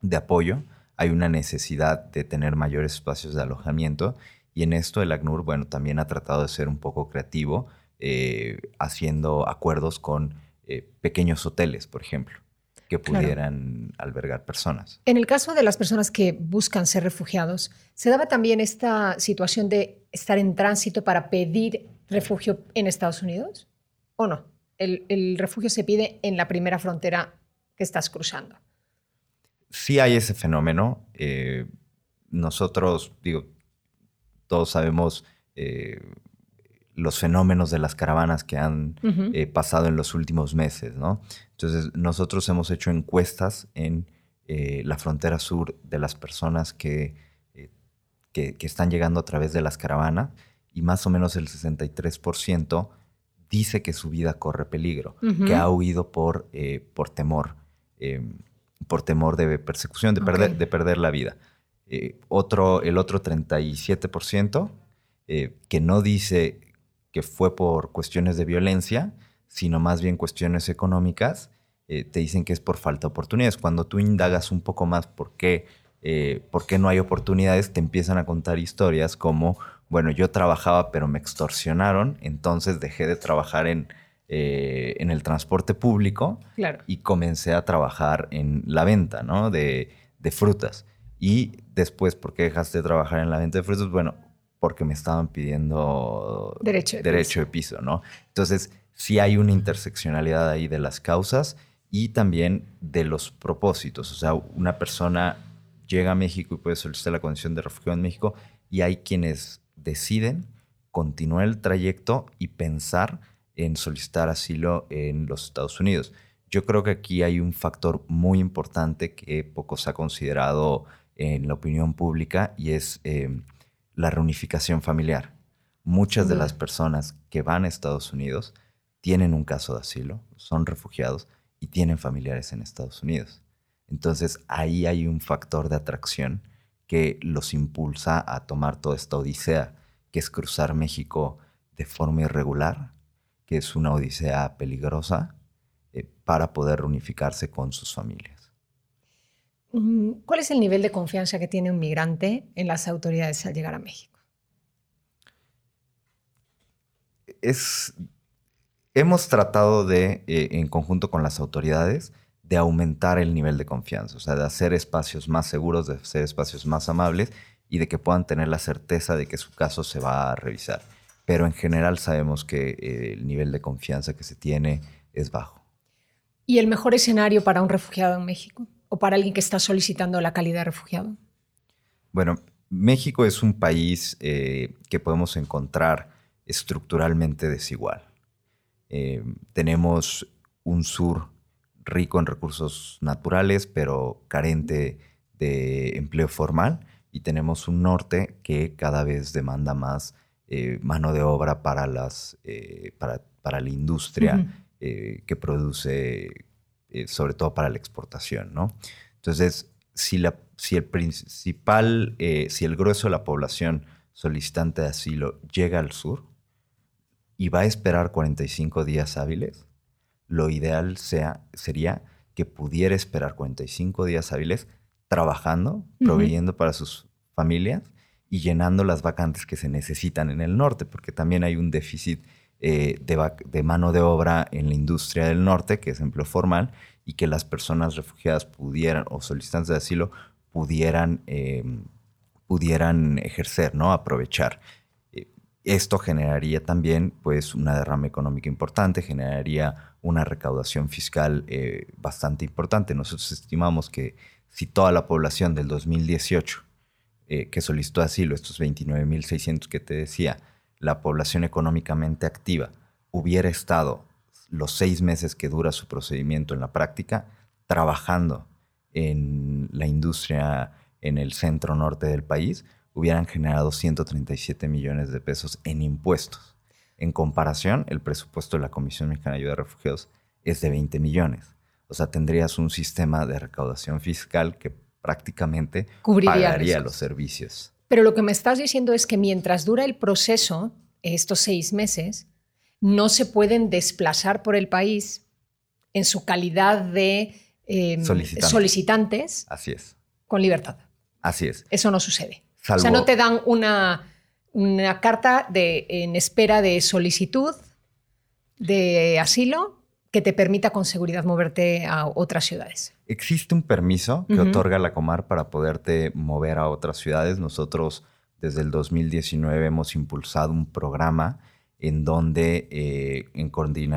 [0.00, 0.64] de apoyo,
[0.96, 4.16] hay una necesidad de tener mayores espacios de alojamiento
[4.54, 7.68] y en esto el ACNUR, bueno, también ha tratado de ser un poco creativo,
[8.00, 10.34] eh, haciendo acuerdos con
[10.66, 12.40] eh, pequeños hoteles, por ejemplo,
[12.88, 15.00] que pudieran albergar personas.
[15.04, 19.68] En el caso de las personas que buscan ser refugiados, ¿se daba también esta situación
[19.68, 23.68] de estar en tránsito para pedir refugio en Estados Unidos?
[24.16, 24.44] ¿O no?
[24.76, 27.34] El, refugio se pide en la primera frontera
[27.76, 28.56] que estás cruzando.
[29.70, 31.06] Sí hay ese fenómeno.
[31.14, 31.66] Eh,
[32.30, 33.46] nosotros, digo,
[34.46, 35.24] todos sabemos
[35.56, 36.00] eh,
[36.94, 41.20] los fenómenos de las caravanas que han eh, pasado en los últimos meses, ¿no?
[41.52, 44.06] Entonces, nosotros hemos hecho encuestas en
[44.46, 47.14] la frontera sur de las personas que,
[48.32, 50.32] que, que, están llegando a través de las caravanas
[50.74, 52.90] y más o menos el 63%
[53.48, 55.14] dice que su vida corre peligro,
[55.46, 57.54] que ha huido por, eh, por temor,
[57.98, 58.20] eh,
[58.88, 61.36] por temor de persecución, de, perder, de perder la vida.
[61.86, 64.70] Eh, otro, el otro 37%
[65.26, 66.60] que no dice
[67.14, 69.14] que fue por cuestiones de violencia,
[69.46, 71.50] sino más bien cuestiones económicas,
[71.86, 73.56] te dicen que es por falta de oportunidades.
[73.56, 75.66] Cuando tú indagas un poco más por qué,
[76.50, 81.08] por qué no hay oportunidades, te empiezan a contar historias como bueno, yo trabajaba pero
[81.08, 83.88] me extorsionaron, entonces dejé de trabajar en,
[84.28, 86.40] eh, en el transporte público
[86.86, 89.50] y comencé a trabajar en la venta ¿no?
[89.50, 89.92] de,
[90.32, 90.86] frutas.
[91.18, 93.88] Y después, ¿por qué dejaste de trabajar en la venta de frutas?
[93.88, 94.14] Bueno,
[94.64, 97.40] porque me estaban pidiendo derecho de, derecho piso.
[97.40, 98.00] de piso, ¿no?
[98.28, 101.58] Entonces, sí hay una interseccionalidad ahí de las causas
[101.90, 104.10] y también de los propósitos.
[104.10, 105.36] O sea, una persona
[105.86, 108.32] llega a México y puede solicitar la condición de refugio en México
[108.70, 110.46] y hay quienes deciden
[110.90, 113.20] continuar el trayecto y pensar
[113.56, 116.14] en solicitar asilo en los Estados Unidos.
[116.48, 121.48] Yo creo que aquí hay un factor muy importante que poco se ha considerado en
[121.48, 123.28] la opinión pública y es eh,
[123.94, 125.34] la reunificación familiar.
[125.84, 128.54] Muchas de las personas que van a Estados Unidos
[129.00, 131.28] tienen un caso de asilo, son refugiados
[131.60, 133.42] y tienen familiares en Estados Unidos.
[133.88, 136.42] Entonces ahí hay un factor de atracción
[136.86, 139.76] que los impulsa a tomar toda esta odisea,
[140.10, 141.38] que es cruzar México
[141.76, 142.92] de forma irregular,
[143.46, 145.34] que es una odisea peligrosa,
[145.92, 148.33] eh, para poder reunificarse con sus familias.
[149.76, 153.54] Mm, ¿Cuál es el nivel de confianza que tiene un migrante en las autoridades al
[153.54, 154.20] llegar a México?
[157.42, 157.92] Es,
[158.94, 162.12] hemos tratado de, eh, en conjunto con las autoridades,
[162.44, 166.22] de aumentar el nivel de confianza, o sea, de hacer espacios más seguros, de hacer
[166.22, 167.32] espacios más amables
[167.68, 170.82] y de que puedan tener la certeza de que su caso se va a revisar.
[171.24, 174.82] Pero en general sabemos que eh, el nivel de confianza que se tiene
[175.12, 175.64] es bajo.
[176.46, 180.20] ¿Y el mejor escenario para un refugiado en México o para alguien que está solicitando
[180.20, 181.16] la calidad de refugiado?
[182.12, 182.36] Bueno,
[182.70, 186.10] México es un país eh, que podemos encontrar
[186.46, 188.04] estructuralmente desigual.
[188.88, 190.28] Eh, tenemos
[190.62, 191.26] un sur
[191.84, 194.98] rico en recursos naturales, pero carente
[195.40, 196.86] de empleo formal.
[197.10, 200.14] Y tenemos un norte que cada vez demanda más
[200.46, 202.38] eh, mano de obra para, las,
[202.98, 206.44] para, para, la industria que produce,
[207.06, 208.54] sobre todo para la exportación.
[208.54, 208.76] ¿no?
[209.16, 215.40] Entonces, si, la, si el principal, si el grueso de la población solicitante de asilo
[215.42, 216.24] llega al sur
[217.36, 219.66] y va a esperar 45 días hábiles,
[220.28, 222.02] lo ideal sea, sería
[222.34, 224.66] que pudiera esperar 45 días hábiles
[225.08, 227.82] trabajando, proveyendo para sus familias
[228.28, 232.24] y llenando las vacantes que se necesitan en el norte, porque también hay un déficit
[232.66, 236.72] eh, de, mano de obra en la industria del norte, que es empleo formal,
[237.04, 240.10] y que las personas refugiadas pudieran, o solicitantes de asilo,
[240.50, 241.84] pudieran, em,
[242.46, 243.92] pudieran ejercer, ¿no?
[243.92, 244.60] Aprovechar.
[245.62, 252.94] Esto generaría también pues, una derrama económica importante, generaría una recaudación fiscal eh, bastante importante.
[252.94, 254.16] Nosotros estimamos que
[254.48, 256.62] si toda la población del 2018
[257.26, 260.38] eh, que solicitó asilo, estos 29.600 que te decía,
[260.84, 262.70] la población económicamente activa
[263.10, 264.04] hubiera estado
[264.50, 267.26] los seis meses que dura su procedimiento en la práctica,
[267.66, 268.46] trabajando
[268.92, 275.58] en la industria en el centro norte del país, hubieran generado 137 millones de pesos
[275.64, 276.56] en impuestos.
[276.96, 280.08] En comparación, el presupuesto de la Comisión Mexicana de Ayuda a Refugiados
[280.44, 281.56] es de 20 millones.
[281.88, 284.70] O sea, tendrías un sistema de recaudación fiscal que
[285.00, 287.73] prácticamente pagaría los servicios.
[287.94, 292.26] Pero lo que me estás diciendo es que mientras dura el proceso, estos seis meses,
[292.80, 295.26] no se pueden desplazar por el país
[295.92, 299.46] en su calidad de em, solicitantes.
[299.48, 299.94] Así es.
[300.26, 300.76] Con libertad.
[301.22, 301.66] Así es.
[301.70, 302.42] Eso no sucede.
[302.68, 304.12] o sea, no te dan una,
[304.50, 307.54] una carta de, en espera de solicitud
[308.58, 309.83] de asilo
[310.14, 312.94] que te permita con seguridad moverte a otras ciudades.
[313.08, 317.40] Existe un permiso que otorga la Comar para poderte mover a otras ciudades.
[317.40, 318.04] Nosotros
[318.40, 321.40] desde el 2019 hemos impulsado un programa
[321.80, 323.50] en donde eh, en,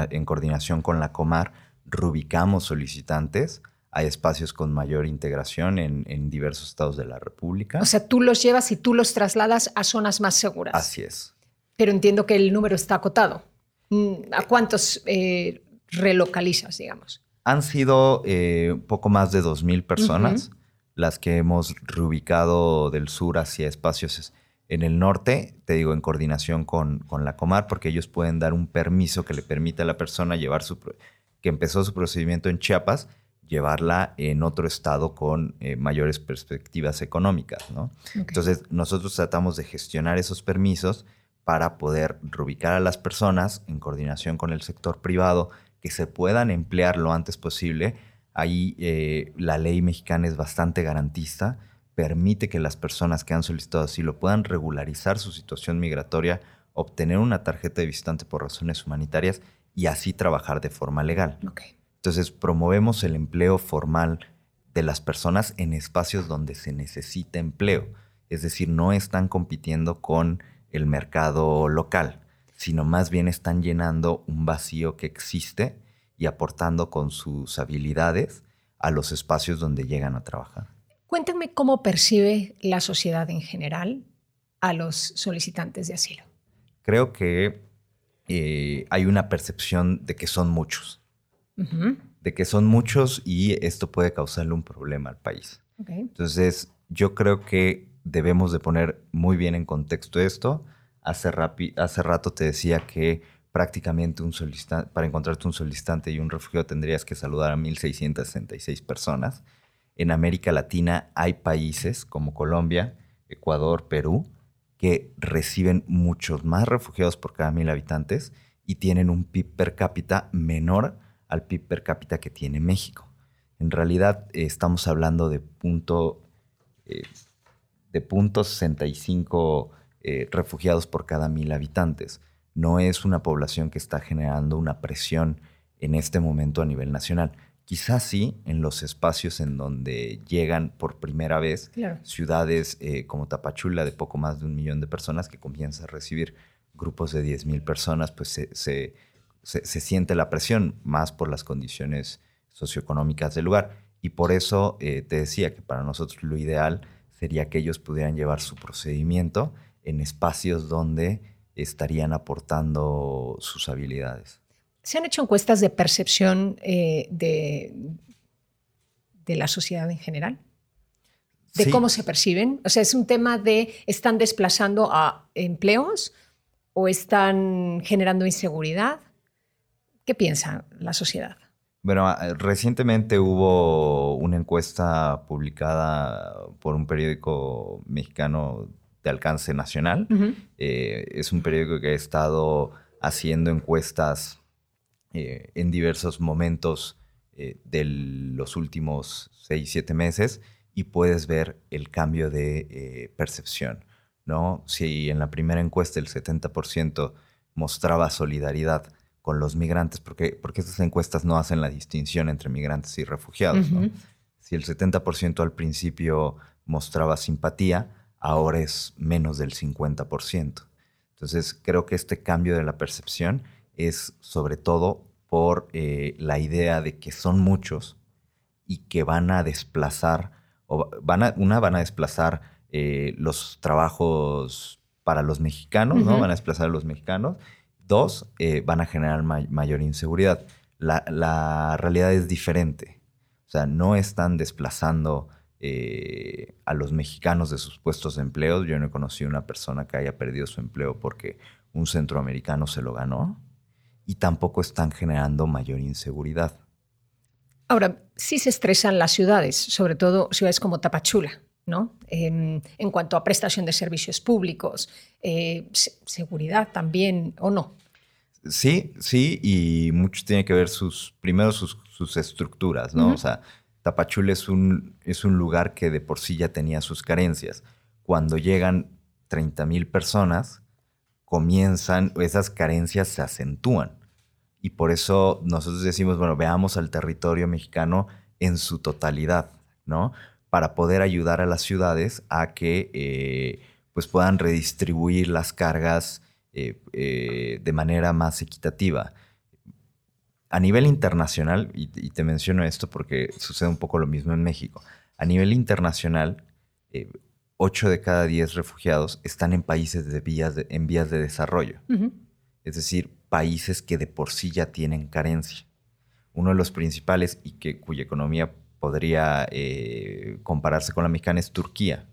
[0.10, 1.54] en coordinación con la Comar
[1.86, 7.78] rubicamos solicitantes a espacios con mayor integración en, en, diversos estados de la República.
[7.80, 10.74] O sea, tú los llevas y tú los trasladas a zonas más seguras.
[10.74, 11.36] Así es.
[11.76, 13.44] Pero entiendo que el número está acotado.
[13.92, 17.24] Mm, ¿A cuántos eh, relocalizas, digamos?
[17.44, 20.52] Han sido eh, poco más de 2.000 personas
[20.96, 24.34] las que hemos reubicado del sur hacia espacios
[24.68, 28.54] en el norte, te digo, en coordinación con, con la Comar, porque ellos pueden dar
[28.54, 30.78] un permiso que le permita a la persona llevar su...
[30.80, 33.08] que empezó su procedimiento en Chiapas,
[33.48, 37.92] llevarla en otro estado con eh, mayores perspectivas económicas, ¿no?
[38.14, 41.06] Entonces, nosotros tratamos de gestionar esos permisos
[41.46, 45.50] para poder reubicar a las personas en coordinación con el sector privado
[45.82, 47.96] que se puedan emplear lo antes posible.
[48.34, 51.60] Ahí eh, la ley mexicana es bastante garantista,
[51.96, 56.42] permite que las personas que han solicitado asilo puedan regularizar su situación migratoria,
[56.74, 59.42] obtener una tarjeta de visitante por razones humanitarias
[59.74, 61.40] y así trabajar de forma legal.
[61.96, 64.20] Entonces promovemos el empleo formal
[64.74, 67.88] de las personas en espacios donde se necesita empleo.
[68.30, 72.22] Es decir, no están compitiendo con el mercado local
[72.58, 75.80] sino más bien están llenando un vacío que existe
[76.18, 78.44] y aportando con sus habilidades
[78.80, 80.68] a los espacios donde llegan a trabajar.
[81.06, 84.04] Cuéntenme cómo percibe la sociedad en general
[84.60, 86.24] a los solicitantes de asilo.
[86.82, 87.62] Creo que
[88.28, 91.02] eh, hay una percepción de que son muchos,
[91.56, 95.62] de que son muchos y esto puede causarle un problema al país.
[95.88, 100.66] Entonces, yo creo que debemos de poner muy bien en contexto esto
[101.08, 101.32] Hace,
[101.78, 103.22] hace rato te decía que
[103.54, 108.86] prácticamente un solicitante, para encontrarte un solicitante y un refugiado tendrías que saludar a 1.666
[108.86, 109.42] personas.
[109.96, 112.98] En América Latina hay países como Colombia,
[113.30, 114.28] Ecuador, Perú,
[114.76, 118.34] que reciben muchos más refugiados por cada mil habitantes
[118.66, 123.10] y tienen un PIB per cápita menor al PIB per cápita que tiene México.
[123.60, 126.22] En realidad eh, estamos hablando de punto,
[126.86, 127.04] eh,
[127.94, 129.72] de punto 65
[130.10, 132.22] eh, refugiados por cada mil habitantes.
[132.54, 135.42] No es una población que está generando una presión
[135.80, 137.34] en este momento a nivel nacional.
[137.66, 141.72] Quizás sí en los espacios en donde llegan por primera vez
[142.04, 145.88] ciudades eh, como Tapachula de poco más de un millón de personas que comienza a
[145.88, 146.36] recibir
[146.74, 148.94] grupos de 10 mil personas, pues se, se,
[149.82, 153.84] siente la presión más por las condiciones socioeconómicas del lugar.
[154.02, 158.16] Y por eso eh, te decía que para nosotros lo ideal sería que ellos pudieran
[158.16, 159.54] llevar su procedimiento
[159.88, 161.22] en espacios donde
[161.56, 164.42] estarían aportando sus habilidades.
[164.84, 167.74] ¿Se han hecho encuestas de percepción eh, de,
[169.26, 170.40] de la sociedad en general?
[171.56, 172.60] ¿De cómo se perciben?
[172.66, 176.14] O sea, ¿es un tema de están desplazando a empleos
[176.74, 179.00] o están generando inseguridad?
[180.06, 181.38] ¿Qué piensa la sociedad?
[181.82, 188.70] Bueno, ah, recientemente hubo una encuesta publicada por un periódico mexicano
[189.06, 190.08] alcance nacional.
[190.58, 194.42] Eh, es un periódico que ha estado haciendo encuestas
[195.14, 197.00] eh, en diversos momentos
[197.34, 200.42] eh, de los últimos seis, siete meses
[200.74, 203.86] y puedes ver el cambio de percepción.
[204.26, 204.64] ¿no?
[204.68, 207.14] Si en la primera encuesta el 70%
[207.56, 212.98] mostraba solidaridad con los migrantes, porque, porque estas encuestas no hacen la distinción entre migrantes
[212.98, 213.68] y refugiados.
[214.40, 220.68] Si el 70% al principio mostraba simpatía, ahora es menos del 50%.
[221.14, 223.44] Entonces creo que este cambio de la percepción
[223.76, 227.98] es sobre todo por eh, la idea de que son muchos
[228.66, 230.32] y que van a desplazar,
[230.68, 236.20] o van a, una van a desplazar eh, los trabajos para los mexicanos, ¿no?
[236.20, 237.38] Van a desplazar a los mexicanos.
[237.80, 240.46] Dos, eh, van a generar mayor inseguridad.
[240.78, 243.02] La, la, realidad es diferente.
[243.48, 245.30] O sea, no están desplazando
[245.60, 248.64] eh, a los mexicanos de sus puestos de empleo.
[248.64, 251.38] Yo no he conocido una persona que haya perdido su empleo porque
[251.74, 253.42] un centroamericano se lo ganó
[254.06, 256.60] y tampoco están generando mayor inseguridad.
[257.68, 261.98] Ahora, sí se estresan las ciudades, sobre todo ciudades como Tapachula, ¿no?
[262.08, 264.90] En, cuanto a prestación de servicios públicos,
[265.22, 267.76] eh, seguridad también, ¿o no?
[268.46, 271.78] Sí, sí, y mucho tiene que ver sus, primero sus,
[272.16, 273.14] estructuras, ¿no?
[273.14, 273.42] O sea,
[273.88, 277.64] Tapachula es un, es un lugar que de por sí ya tenía sus carencias.
[278.04, 280.62] Cuando llegan 30 mil personas,
[281.24, 283.98] comienzan, esas carencias se acentúan.
[284.60, 288.08] Y por eso nosotros decimos, bueno, veamos al territorio mexicano
[288.42, 289.52] en su totalidad,
[289.86, 290.12] ¿no?
[290.50, 293.62] Para poder ayudar a las ciudades a que eh,
[293.94, 296.22] pues puedan redistribuir las cargas
[296.52, 299.14] eh, eh, de manera más equitativa.
[300.50, 304.82] A nivel internacional, y, te menciono esto porque sucede un poco lo mismo en México,
[305.18, 306.44] a nivel internacional,
[307.58, 311.82] 8 de cada 10 refugiados están en países de vías en vías de desarrollo.
[312.64, 315.66] Es decir, países que de por sí ya tienen carencia.
[316.34, 321.52] Uno de los principales y que, cuya economía podría eh, compararse con la mexicana es
[321.52, 322.08] Turquía,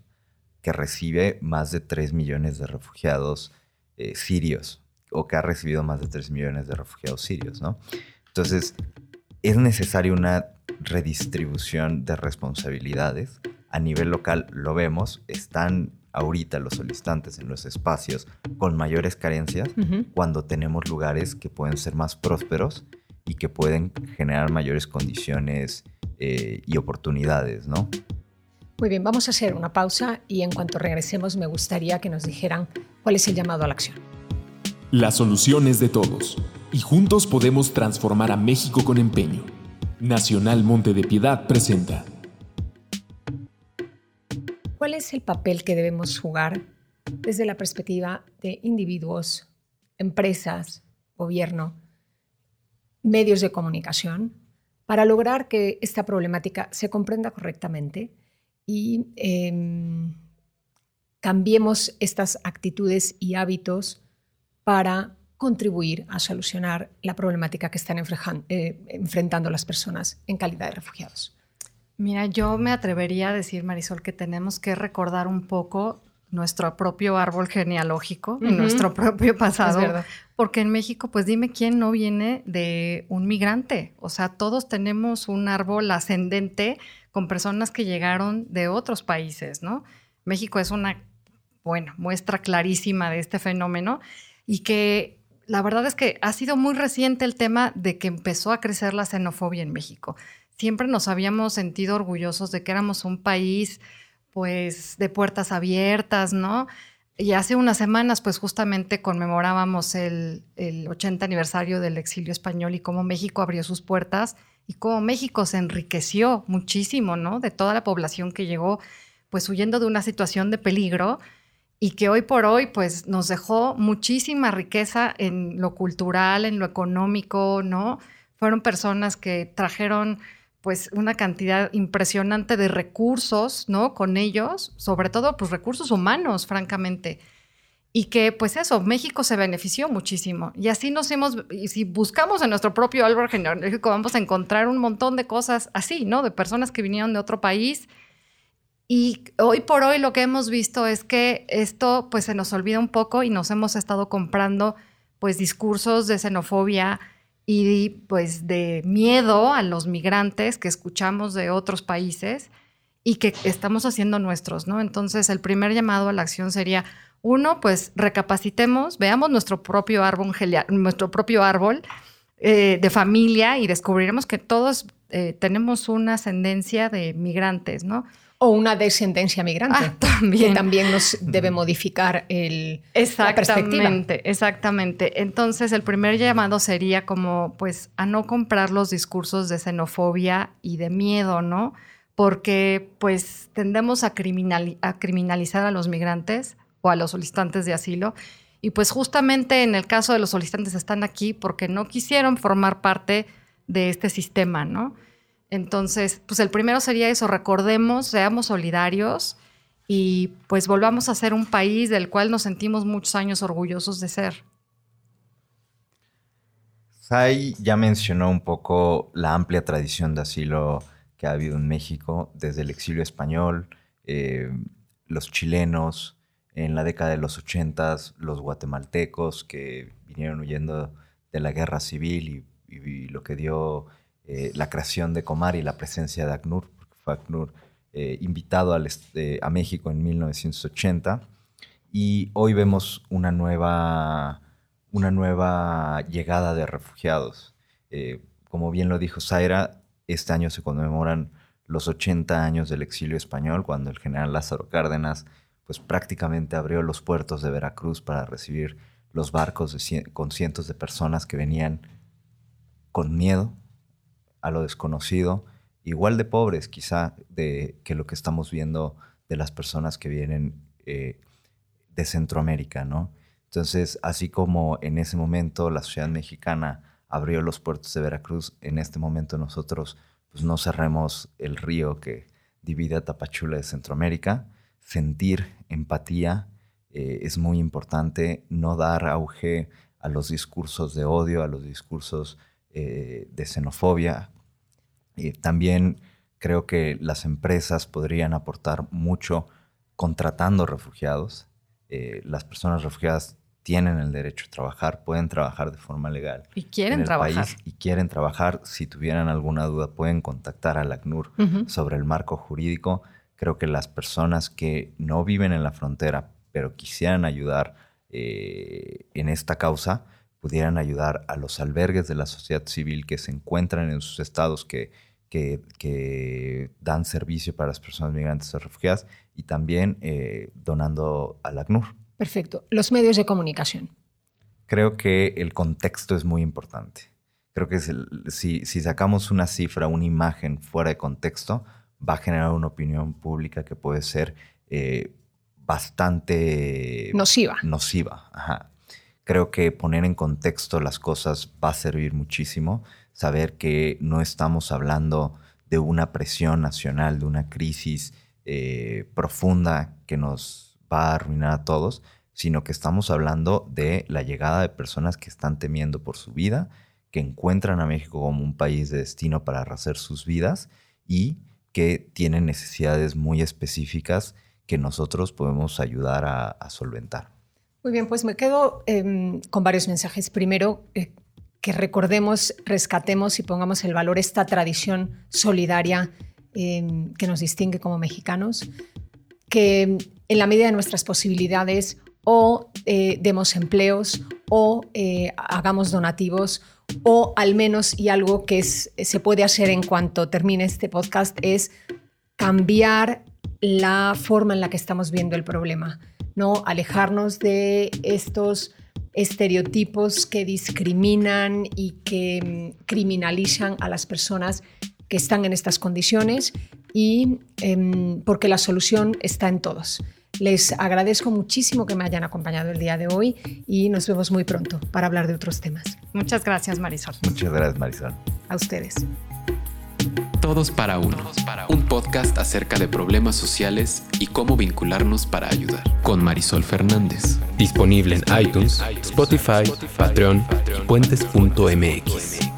[0.61, 3.53] que recibe más de 3 millones de refugiados
[3.97, 7.77] eh, sirios, o que ha recibido más de 3 millones de refugiados sirios, ¿no?
[8.37, 8.75] Entonces,
[9.43, 10.47] es necesaria una
[10.81, 13.39] redistribución de responsabilidades.
[13.69, 18.27] A nivel local lo vemos, están ahorita los solicitantes en los espacios
[18.57, 19.69] con mayores carencias
[20.13, 22.83] cuando tenemos lugares que pueden ser más prósperos
[23.25, 25.85] y que pueden generar mayores condiciones
[26.19, 27.87] eh, y oportunidades, ¿no?
[28.77, 32.23] Muy bien, vamos a hacer una pausa y en cuanto regresemos me gustaría que nos
[32.23, 32.67] dijeran
[33.01, 33.95] cuál es el llamado a la acción.
[34.91, 36.37] La solución es de todos
[36.75, 39.45] y juntos podemos transformar a México con empeño.
[40.01, 42.03] Nacional Monte de Piedad presenta.
[44.77, 46.63] ¿Cuál es el papel que debemos jugar
[47.05, 49.47] desde la perspectiva de individuos,
[49.97, 50.83] empresas,
[51.15, 51.75] gobierno,
[53.03, 54.33] medios de comunicación,
[54.85, 58.11] para lograr que esta problemática se comprenda correctamente
[58.65, 60.13] y em,
[61.21, 64.03] cambiemos estas actitudes y hábitos
[64.65, 67.97] para contribuir a solucionar la problemática que están
[68.49, 71.35] eh, enfrentando las personas en calidad de refugiados?
[71.97, 77.17] Mira, yo me atrevería a decir, Marisol, que tenemos que recordar un poco nuestro propio
[77.17, 80.03] árbol genealógico y nuestro propio pasado.
[80.35, 83.93] Porque en México, pues dime quién no viene de un migrante.
[83.99, 86.77] O sea, todos tenemos un árbol ascendente
[87.11, 89.85] con personas que llegaron de otros países, ¿no?
[90.25, 91.01] México es una,
[91.63, 94.01] bueno, muestra clarísima de este fenómeno
[94.45, 98.51] y que la verdad es que ha sido muy reciente el tema de que empezó
[98.51, 100.15] a crecer la xenofobia en México
[100.57, 103.81] siempre nos habíamos sentido orgullosos de que éramos un país,
[104.31, 106.67] pues, de puertas abiertas, ¿no?
[107.17, 110.43] Y hace unas semanas, pues justamente conmemorábamos el,
[110.89, 114.35] 80 aniversario del exilio español y cómo México abrió sus puertas
[114.67, 117.39] y cómo México se enriqueció muchísimo, ¿no?
[117.39, 118.79] De toda la población que llegó,
[119.29, 121.19] pues huyendo de una situación de peligro
[121.85, 126.65] y que hoy por hoy, pues nos dejó muchísima riqueza en lo cultural, en lo
[126.65, 127.99] económico, ¿no?
[128.37, 130.17] Fueron personas que trajeron
[130.61, 133.93] pues una cantidad impresionante de recursos, ¿no?
[133.93, 137.19] Con ellos, sobre todo pues recursos humanos, francamente.
[137.93, 140.53] Y que pues eso, México se benefició muchísimo.
[140.55, 144.67] Y así nos hemos, y si buscamos en nuestro propio árbol genealógico, vamos a encontrar
[144.67, 146.23] un montón de cosas así, ¿no?
[146.23, 147.87] De personas que vinieron de otro país.
[148.87, 152.79] Y hoy por hoy lo que hemos visto es que esto pues se nos olvida
[152.79, 154.75] un poco y nos hemos estado comprando
[155.19, 156.99] pues discursos de xenofobia,
[157.45, 162.49] y pues de miedo a los migrantes que escuchamos de otros países
[163.03, 164.81] y que estamos haciendo nuestros, ¿no?
[164.81, 166.85] Entonces, el primer llamado a la acción sería,
[167.21, 170.31] uno, pues recapacitemos, veamos nuestro propio árbol,
[170.69, 171.83] nuestro propio árbol
[172.37, 178.05] eh, de familia y descubriremos que todos eh, tenemos una ascendencia de migrantes, ¿no?
[178.37, 179.77] O una descendencia migrante.
[179.81, 180.49] Ah, también.
[180.49, 183.89] Que también nos debe modificar el, la perspectiva.
[184.23, 185.21] Exactamente.
[185.21, 190.75] Entonces, el primer llamado sería como, pues, a no comprar los discursos de xenofobia y
[190.77, 191.73] de miedo, ¿no?
[192.13, 198.15] Porque, pues, tendemos a, a criminalizar a los migrantes o a los solicitantes de asilo.
[198.59, 202.81] Y, pues, justamente en el caso de los solicitantes están aquí porque no quisieron formar
[202.81, 203.27] parte
[203.67, 204.93] de este sistema, ¿no?
[205.49, 209.37] Entonces, pues el primero sería eso, recordemos, seamos solidarios
[209.87, 214.07] y pues volvamos a ser un país del cual nos sentimos muchos años orgullosos de
[214.07, 214.43] ser.
[216.99, 220.83] Sai ya mencionó un poco la amplia tradición de asilo
[221.17, 223.69] que ha habido en México, desde el exilio español,
[224.05, 224.49] eh,
[225.05, 226.17] los chilenos,
[226.55, 230.95] en la década de los ochentas, los guatemaltecos que vinieron huyendo
[231.31, 233.87] de la guerra civil y lo que dio
[234.27, 237.53] eh, la creación de Comar y la presencia de ACNUR, porque fue ACNUR
[237.93, 241.21] eh, invitado a México en 1980
[241.91, 244.41] y hoy vemos una nueva,
[244.91, 247.55] una nueva llegada de refugiados.
[247.89, 248.19] Eh,
[248.49, 251.31] como bien lo dijo Zaira, este año se conmemoran
[251.67, 255.25] los 80 años del exilio español, cuando el general Lázaro Cárdenas
[255.65, 258.77] pues prácticamente abrió los puertos de Veracruz para recibir
[259.13, 259.77] los barcos
[260.11, 261.87] con cientos de personas que venían
[262.91, 263.53] con miedo
[264.45, 265.43] a lo desconocido,
[265.83, 268.95] igual de pobres quizá de, que lo que estamos viendo
[269.27, 271.19] de las personas que vienen eh,
[271.89, 273.11] de Centroamérica, ¿no?
[273.45, 278.77] Entonces, así como en ese momento la sociedad mexicana abrió los puertos de Veracruz, en
[278.77, 279.97] este momento nosotros
[280.29, 282.27] pues, no cerremos el río que
[282.61, 284.47] divide a Tapachula de Centroamérica.
[284.79, 286.49] Sentir empatía
[286.91, 292.37] eh, es muy importante, no dar auge a los discursos de odio, a los discursos
[292.69, 294.34] eh, de xenofobia.
[295.41, 296.01] También
[296.37, 299.47] creo que las empresas podrían aportar mucho
[299.95, 301.47] contratando refugiados.
[301.89, 306.43] Eh, las personas refugiadas tienen el derecho a trabajar, pueden trabajar de forma legal.
[306.53, 307.47] Y quieren trabajar.
[307.63, 308.61] y quieren trabajar.
[308.63, 311.31] Si tuvieran alguna duda, pueden contactar al ACNUR
[311.67, 313.01] sobre el marco jurídico.
[313.35, 317.75] Creo que las personas que no viven en la frontera, pero quisieran ayudar
[318.11, 320.05] eh, en esta causa,
[320.45, 324.63] pudieran ayudar a los albergues de la sociedad civil que se encuentran en sus estados
[324.63, 324.91] que,
[325.27, 331.95] que, dan servicio para las personas migrantes o refugiadas y también eh, donando al ACNUR.
[332.15, 332.67] Perfecto.
[332.69, 333.89] Los medios de comunicación.
[334.67, 337.09] Creo que el contexto es muy importante.
[337.55, 337.79] Creo que
[338.29, 341.65] si, sacamos una cifra, una imagen fuera de contexto,
[342.07, 344.35] va a generar una opinión pública que puede ser
[344.69, 345.11] eh,
[345.57, 347.09] bastante...
[347.15, 347.57] Nociva.
[347.63, 348.69] Nociva, ajá.
[349.25, 352.83] Creo que poner en contexto las cosas va a servir muchísimo.
[353.11, 355.35] Saber que no estamos hablando
[355.69, 358.13] de una presión nacional, de una crisis
[358.45, 362.01] eh, profunda que nos va a arruinar a todos,
[362.31, 366.69] sino que estamos hablando de la llegada de personas que están temiendo por su vida,
[367.09, 370.69] que encuentran a México como un país de destino para rehacer sus vidas
[371.07, 371.39] y
[371.71, 374.35] que tienen necesidades muy específicas
[374.67, 377.34] que nosotros podemos ayudar a, solventar.
[377.85, 380.31] Muy bien, pues me quedo em, con varios mensajes.
[380.31, 381.11] Primero, eh,
[381.61, 386.09] que recordemos, rescatemos y pongamos el valor esta tradición solidaria
[386.55, 388.67] em, que nos distingue como mexicanos,
[389.49, 396.63] que en la medida de nuestras posibilidades o eh, demos empleos o eh, hagamos donativos
[397.03, 401.69] o al menos y algo que se puede hacer en cuanto termine este podcast es
[402.35, 403.23] cambiar
[403.61, 405.99] la forma en la que estamos viendo el problema,
[406.35, 408.75] no alejarnos de estos
[409.13, 414.61] estereotipos que discriminan y que mm, criminalizan a las personas
[415.07, 416.53] que están en estas condiciones
[416.93, 420.03] y em, porque la solución está en todos.
[420.39, 423.35] Les agradezco muchísimo que me hayan acompañado el día de hoy
[423.67, 425.97] y nos vemos muy pronto para hablar de otros temas.
[426.13, 427.15] Muchas gracias, Marisol.
[427.23, 428.13] Muchas gracias, Marisol.
[428.49, 428.95] A ustedes.
[430.45, 431.17] Todos para uno.
[431.69, 435.81] Un podcast acerca de problemas sociales y cómo vincularnos para ayudar.
[436.03, 437.39] Con Marisol Fernández.
[437.57, 439.63] Disponible en iTunes, Spotify,
[439.97, 442.54] Patreon y puentes.mx.